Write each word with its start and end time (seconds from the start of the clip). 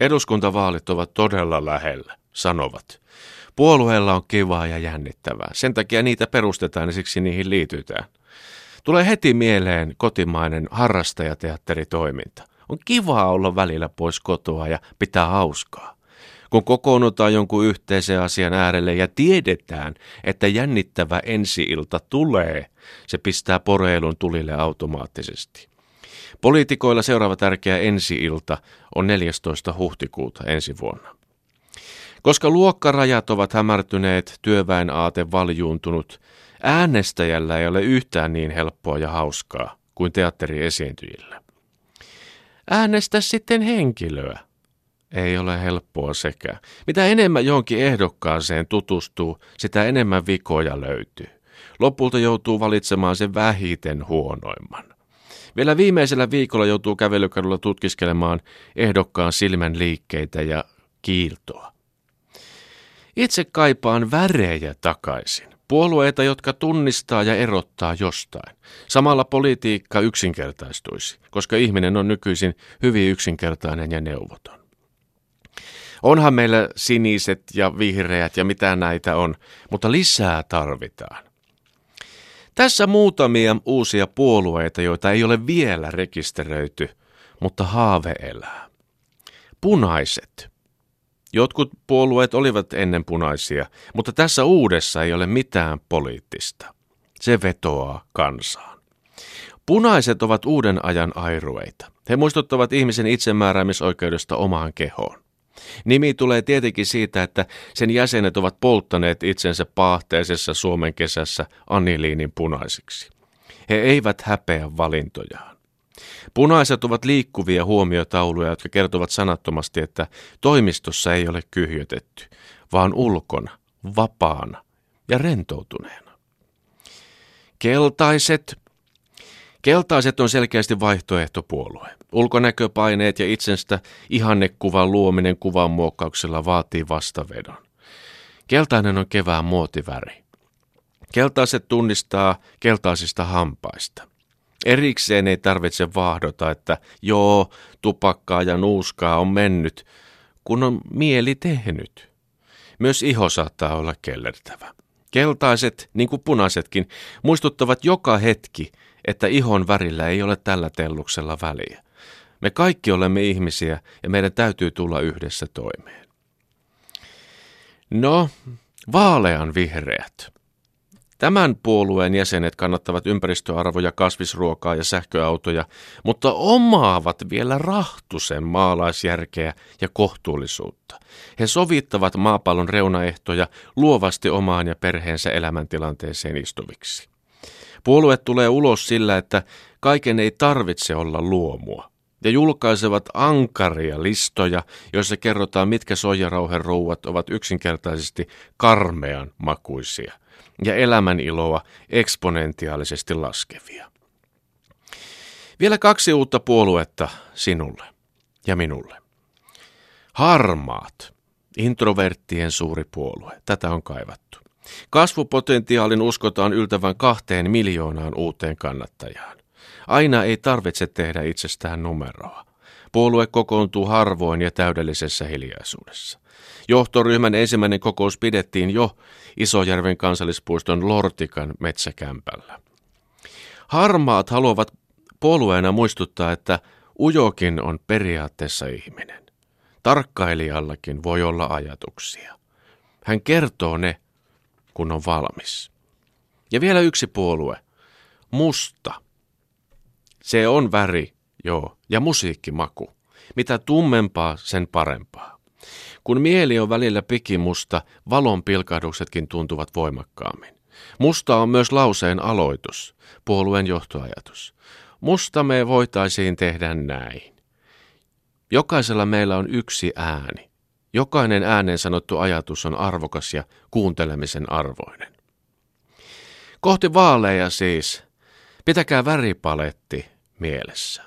Eduskuntavaalit 0.00 0.90
ovat 0.90 1.14
todella 1.14 1.64
lähellä, 1.64 2.16
sanovat. 2.32 3.00
Puolueella 3.56 4.14
on 4.14 4.22
kivaa 4.28 4.66
ja 4.66 4.78
jännittävää. 4.78 5.50
Sen 5.52 5.74
takia 5.74 6.02
niitä 6.02 6.26
perustetaan 6.26 6.88
ja 6.88 6.92
siksi 6.92 7.20
niihin 7.20 7.50
liitytään. 7.50 8.04
Tulee 8.84 9.06
heti 9.06 9.34
mieleen 9.34 9.94
kotimainen 9.96 10.68
harrastajateatteritoiminta. 10.70 12.42
On 12.68 12.78
kivaa 12.84 13.30
olla 13.30 13.54
välillä 13.54 13.88
pois 13.88 14.20
kotoa 14.20 14.68
ja 14.68 14.80
pitää 14.98 15.26
hauskaa. 15.26 15.94
Kun 16.50 16.64
kokoonnutaan 16.64 17.34
jonkun 17.34 17.64
yhteisen 17.64 18.20
asian 18.20 18.52
äärelle 18.52 18.94
ja 18.94 19.08
tiedetään, 19.08 19.94
että 20.24 20.46
jännittävä 20.46 21.20
ensiilta 21.24 22.00
tulee, 22.10 22.66
se 23.06 23.18
pistää 23.18 23.60
poreilun 23.60 24.16
tulille 24.18 24.52
automaattisesti. 24.52 25.68
Poliitikoilla 26.40 27.02
seuraava 27.02 27.36
tärkeä 27.36 27.78
ensiilta 27.78 28.58
on 28.94 29.06
14. 29.06 29.74
huhtikuuta 29.78 30.44
ensi 30.44 30.74
vuonna. 30.80 31.16
Koska 32.22 32.50
luokkarajat 32.50 33.30
ovat 33.30 33.52
hämärtyneet, 33.52 34.38
työväen 34.42 34.90
aate 34.90 35.30
valjuuntunut, 35.30 36.20
äänestäjällä 36.62 37.58
ei 37.58 37.66
ole 37.66 37.82
yhtään 37.82 38.32
niin 38.32 38.50
helppoa 38.50 38.98
ja 38.98 39.08
hauskaa 39.08 39.76
kuin 39.94 40.12
teatteriesiintyjillä. 40.12 41.40
Äänestä 42.70 43.20
sitten 43.20 43.62
henkilöä. 43.62 44.38
Ei 45.12 45.38
ole 45.38 45.62
helppoa 45.62 46.14
sekä. 46.14 46.56
Mitä 46.86 47.06
enemmän 47.06 47.46
johonkin 47.46 47.78
ehdokkaaseen 47.78 48.66
tutustuu, 48.66 49.38
sitä 49.58 49.84
enemmän 49.84 50.26
vikoja 50.26 50.80
löytyy. 50.80 51.28
Lopulta 51.78 52.18
joutuu 52.18 52.60
valitsemaan 52.60 53.16
sen 53.16 53.34
vähiten 53.34 54.08
huonoimman. 54.08 54.84
Vielä 55.58 55.76
viimeisellä 55.76 56.30
viikolla 56.30 56.66
joutuu 56.66 56.96
kävelykadulla 56.96 57.58
tutkiskelemaan 57.58 58.40
ehdokkaan 58.76 59.32
silmän 59.32 59.78
liikkeitä 59.78 60.42
ja 60.42 60.64
kiiltoa. 61.02 61.72
Itse 63.16 63.44
kaipaan 63.44 64.10
värejä 64.10 64.74
takaisin. 64.80 65.48
Puolueita, 65.68 66.22
jotka 66.22 66.52
tunnistaa 66.52 67.22
ja 67.22 67.34
erottaa 67.34 67.96
jostain. 68.00 68.56
Samalla 68.88 69.24
politiikka 69.24 70.00
yksinkertaistuisi, 70.00 71.18
koska 71.30 71.56
ihminen 71.56 71.96
on 71.96 72.08
nykyisin 72.08 72.54
hyvin 72.82 73.10
yksinkertainen 73.10 73.90
ja 73.90 74.00
neuvoton. 74.00 74.58
Onhan 76.02 76.34
meillä 76.34 76.68
siniset 76.76 77.42
ja 77.54 77.78
vihreät 77.78 78.36
ja 78.36 78.44
mitä 78.44 78.76
näitä 78.76 79.16
on, 79.16 79.34
mutta 79.70 79.92
lisää 79.92 80.42
tarvitaan. 80.42 81.27
Tässä 82.58 82.86
muutamia 82.86 83.56
uusia 83.64 84.06
puolueita, 84.06 84.82
joita 84.82 85.10
ei 85.10 85.24
ole 85.24 85.46
vielä 85.46 85.90
rekisteröity, 85.90 86.88
mutta 87.40 87.64
haave 87.64 88.14
elää. 88.20 88.68
Punaiset. 89.60 90.50
Jotkut 91.32 91.70
puolueet 91.86 92.34
olivat 92.34 92.72
ennen 92.72 93.04
punaisia, 93.04 93.66
mutta 93.94 94.12
tässä 94.12 94.44
uudessa 94.44 95.02
ei 95.02 95.12
ole 95.12 95.26
mitään 95.26 95.80
poliittista. 95.88 96.74
Se 97.20 97.38
vetoaa 97.42 98.04
kansaan. 98.12 98.78
Punaiset 99.66 100.22
ovat 100.22 100.44
uuden 100.44 100.84
ajan 100.84 101.12
airueita. 101.14 101.92
He 102.08 102.16
muistuttavat 102.16 102.72
ihmisen 102.72 103.06
itsemääräämisoikeudesta 103.06 104.36
omaan 104.36 104.72
kehoon. 104.74 105.27
Nimi 105.84 106.14
tulee 106.14 106.42
tietenkin 106.42 106.86
siitä, 106.86 107.22
että 107.22 107.46
sen 107.74 107.90
jäsenet 107.90 108.36
ovat 108.36 108.60
polttaneet 108.60 109.22
itsensä 109.22 109.66
paahteisessa 109.74 110.54
Suomen 110.54 110.94
kesässä 110.94 111.46
aniliinin 111.70 112.32
punaisiksi. 112.34 113.10
He 113.68 113.74
eivät 113.74 114.20
häpeä 114.20 114.76
valintojaan. 114.76 115.56
Punaiset 116.34 116.84
ovat 116.84 117.04
liikkuvia 117.04 117.64
huomiotauluja, 117.64 118.48
jotka 118.48 118.68
kertovat 118.68 119.10
sanattomasti, 119.10 119.80
että 119.80 120.06
toimistossa 120.40 121.14
ei 121.14 121.28
ole 121.28 121.42
kyhjötetty, 121.50 122.24
vaan 122.72 122.94
ulkona, 122.94 123.58
vapaana 123.96 124.64
ja 125.08 125.18
rentoutuneena. 125.18 126.10
Keltaiset 127.58 128.58
Keltaiset 129.68 130.20
on 130.20 130.28
selkeästi 130.28 130.80
vaihtoehtopuolue. 130.80 131.88
Ulkonäköpaineet 132.12 133.18
ja 133.18 133.32
itsestä 133.32 133.80
ihannekuvan 134.10 134.92
luominen 134.92 135.36
kuvan 135.36 135.70
muokkauksella 135.70 136.44
vaatii 136.44 136.88
vastavedon. 136.88 137.56
Keltainen 138.46 138.98
on 138.98 139.06
kevään 139.08 139.44
muotiväri. 139.44 140.24
Keltaiset 141.12 141.68
tunnistaa 141.68 142.38
keltaisista 142.60 143.24
hampaista. 143.24 144.08
Erikseen 144.66 145.26
ei 145.26 145.36
tarvitse 145.36 145.94
vahdota, 145.94 146.50
että 146.50 146.78
joo, 147.02 147.50
tupakkaa 147.82 148.42
ja 148.42 148.56
nuuskaa 148.56 149.20
on 149.20 149.28
mennyt, 149.28 149.86
kun 150.44 150.62
on 150.62 150.80
mieli 150.90 151.34
tehnyt. 151.34 152.10
Myös 152.78 153.02
iho 153.02 153.28
saattaa 153.28 153.76
olla 153.76 153.94
kellertävä. 154.02 154.74
Keltaiset, 155.10 155.90
niin 155.94 156.08
kuin 156.08 156.22
punaisetkin, 156.22 156.88
muistuttavat 157.22 157.84
joka 157.84 158.18
hetki, 158.18 158.72
että 159.08 159.26
ihon 159.26 159.66
värillä 159.66 160.08
ei 160.08 160.22
ole 160.22 160.36
tällä 160.36 160.70
telluksella 160.70 161.38
väliä. 161.42 161.82
Me 162.40 162.50
kaikki 162.50 162.92
olemme 162.92 163.22
ihmisiä 163.22 163.80
ja 164.02 164.10
meidän 164.10 164.32
täytyy 164.32 164.70
tulla 164.70 165.00
yhdessä 165.00 165.46
toimeen. 165.54 166.08
No, 167.90 168.28
vaalean 168.92 169.54
vihreät. 169.54 170.32
Tämän 171.18 171.56
puolueen 171.62 172.14
jäsenet 172.14 172.56
kannattavat 172.56 173.06
ympäristöarvoja, 173.06 173.92
kasvisruokaa 173.92 174.74
ja 174.74 174.84
sähköautoja, 174.84 175.64
mutta 176.04 176.32
omaavat 176.32 177.22
vielä 177.30 177.58
rahtusen 177.58 178.42
maalaisjärkeä 178.42 179.54
ja 179.80 179.88
kohtuullisuutta. 179.92 181.00
He 181.38 181.46
sovittavat 181.46 182.16
maapallon 182.16 182.68
reunaehtoja 182.68 183.48
luovasti 183.76 184.30
omaan 184.30 184.66
ja 184.66 184.74
perheensä 184.76 185.30
elämäntilanteeseen 185.30 186.36
istuviksi. 186.36 187.08
Puolue 187.84 188.16
tulee 188.16 188.48
ulos 188.48 188.88
sillä, 188.88 189.16
että 189.16 189.42
kaiken 189.80 190.18
ei 190.18 190.30
tarvitse 190.30 190.94
olla 190.94 191.22
luomua 191.22 191.90
ja 192.24 192.30
julkaisevat 192.30 193.08
ankaria 193.14 194.02
listoja, 194.02 194.62
joissa 194.92 195.16
kerrotaan, 195.16 195.68
mitkä 195.68 195.96
soijarauhen 195.96 196.60
rouvat 196.60 197.06
ovat 197.06 197.30
yksinkertaisesti 197.30 198.28
karmean 198.56 199.30
makuisia 199.38 200.12
ja 200.64 200.74
elämäniloa 200.74 201.62
eksponentiaalisesti 201.90 203.14
laskevia. 203.14 203.90
Vielä 205.60 205.78
kaksi 205.78 206.12
uutta 206.12 206.40
puoluetta 206.40 207.08
sinulle 207.34 207.84
ja 208.46 208.56
minulle. 208.56 208.96
Harmaat, 210.14 211.14
introverttien 211.56 212.50
suuri 212.50 212.84
puolue. 212.84 213.42
Tätä 213.46 213.70
on 213.70 213.82
kaivattu. 213.82 214.47
Kasvupotentiaalin 214.90 216.02
uskotaan 216.02 216.52
yltävän 216.52 216.96
kahteen 216.96 217.50
miljoonaan 217.50 218.14
uuteen 218.14 218.56
kannattajaan. 218.56 219.38
Aina 219.86 220.24
ei 220.24 220.36
tarvitse 220.36 220.86
tehdä 220.86 221.22
itsestään 221.22 221.82
numeroa. 221.82 222.44
Puolue 222.92 223.26
kokoontuu 223.26 223.86
harvoin 223.86 224.42
ja 224.42 224.50
täydellisessä 224.50 225.24
hiljaisuudessa. 225.24 226.18
Johtoryhmän 226.68 227.34
ensimmäinen 227.34 227.80
kokous 227.80 228.18
pidettiin 228.18 228.70
jo 228.70 228.96
Isojärven 229.36 229.96
kansallispuiston 229.96 230.88
Lortikan 230.88 231.52
metsäkämpällä. 231.60 232.60
Harmaat 233.68 234.30
haluavat 234.30 234.72
puolueena 235.20 235.72
muistuttaa, 235.72 236.32
että 236.32 236.58
ujokin 237.00 237.62
on 237.62 237.78
periaatteessa 237.86 238.66
ihminen. 238.66 239.22
Tarkkailijallakin 239.82 241.02
voi 241.02 241.22
olla 241.22 241.46
ajatuksia. 241.50 242.38
Hän 243.04 243.20
kertoo 243.20 243.76
ne, 243.76 243.96
kun 244.78 244.92
on 244.92 245.02
valmis. 245.06 245.70
Ja 246.52 246.60
vielä 246.60 246.80
yksi 246.80 247.06
puolue. 247.06 247.56
Musta. 248.30 248.94
Se 250.22 250.48
on 250.48 250.72
väri, 250.72 251.12
joo, 251.44 251.76
ja 251.88 252.00
musiikkimaku. 252.00 252.90
Mitä 253.36 253.58
tummempaa, 253.58 254.36
sen 254.36 254.68
parempaa. 254.68 255.40
Kun 256.04 256.20
mieli 256.20 256.58
on 256.58 256.68
välillä 256.68 257.02
pikimusta, 257.02 257.82
valon 258.10 258.42
pilkahduksetkin 258.42 259.28
tuntuvat 259.28 259.68
voimakkaammin. 259.76 260.54
Musta 260.98 261.36
on 261.36 261.48
myös 261.48 261.72
lauseen 261.72 262.22
aloitus, 262.22 262.94
puolueen 263.24 263.66
johtoajatus. 263.66 264.54
Musta 265.00 265.42
me 265.42 265.66
voitaisiin 265.66 266.36
tehdä 266.36 266.74
näin. 266.74 267.36
Jokaisella 268.50 269.06
meillä 269.06 269.36
on 269.36 269.54
yksi 269.54 269.92
ääni. 269.96 270.47
Jokainen 270.92 271.42
ääneen 271.42 271.78
sanottu 271.78 272.18
ajatus 272.18 272.66
on 272.66 272.74
arvokas 272.74 273.34
ja 273.34 273.44
kuuntelemisen 273.70 274.52
arvoinen. 274.52 275.14
Kohti 276.60 276.94
vaaleja 276.94 277.50
siis. 277.50 278.02
Pitäkää 278.64 279.04
väripaletti 279.04 280.06
mielessä. 280.38 281.02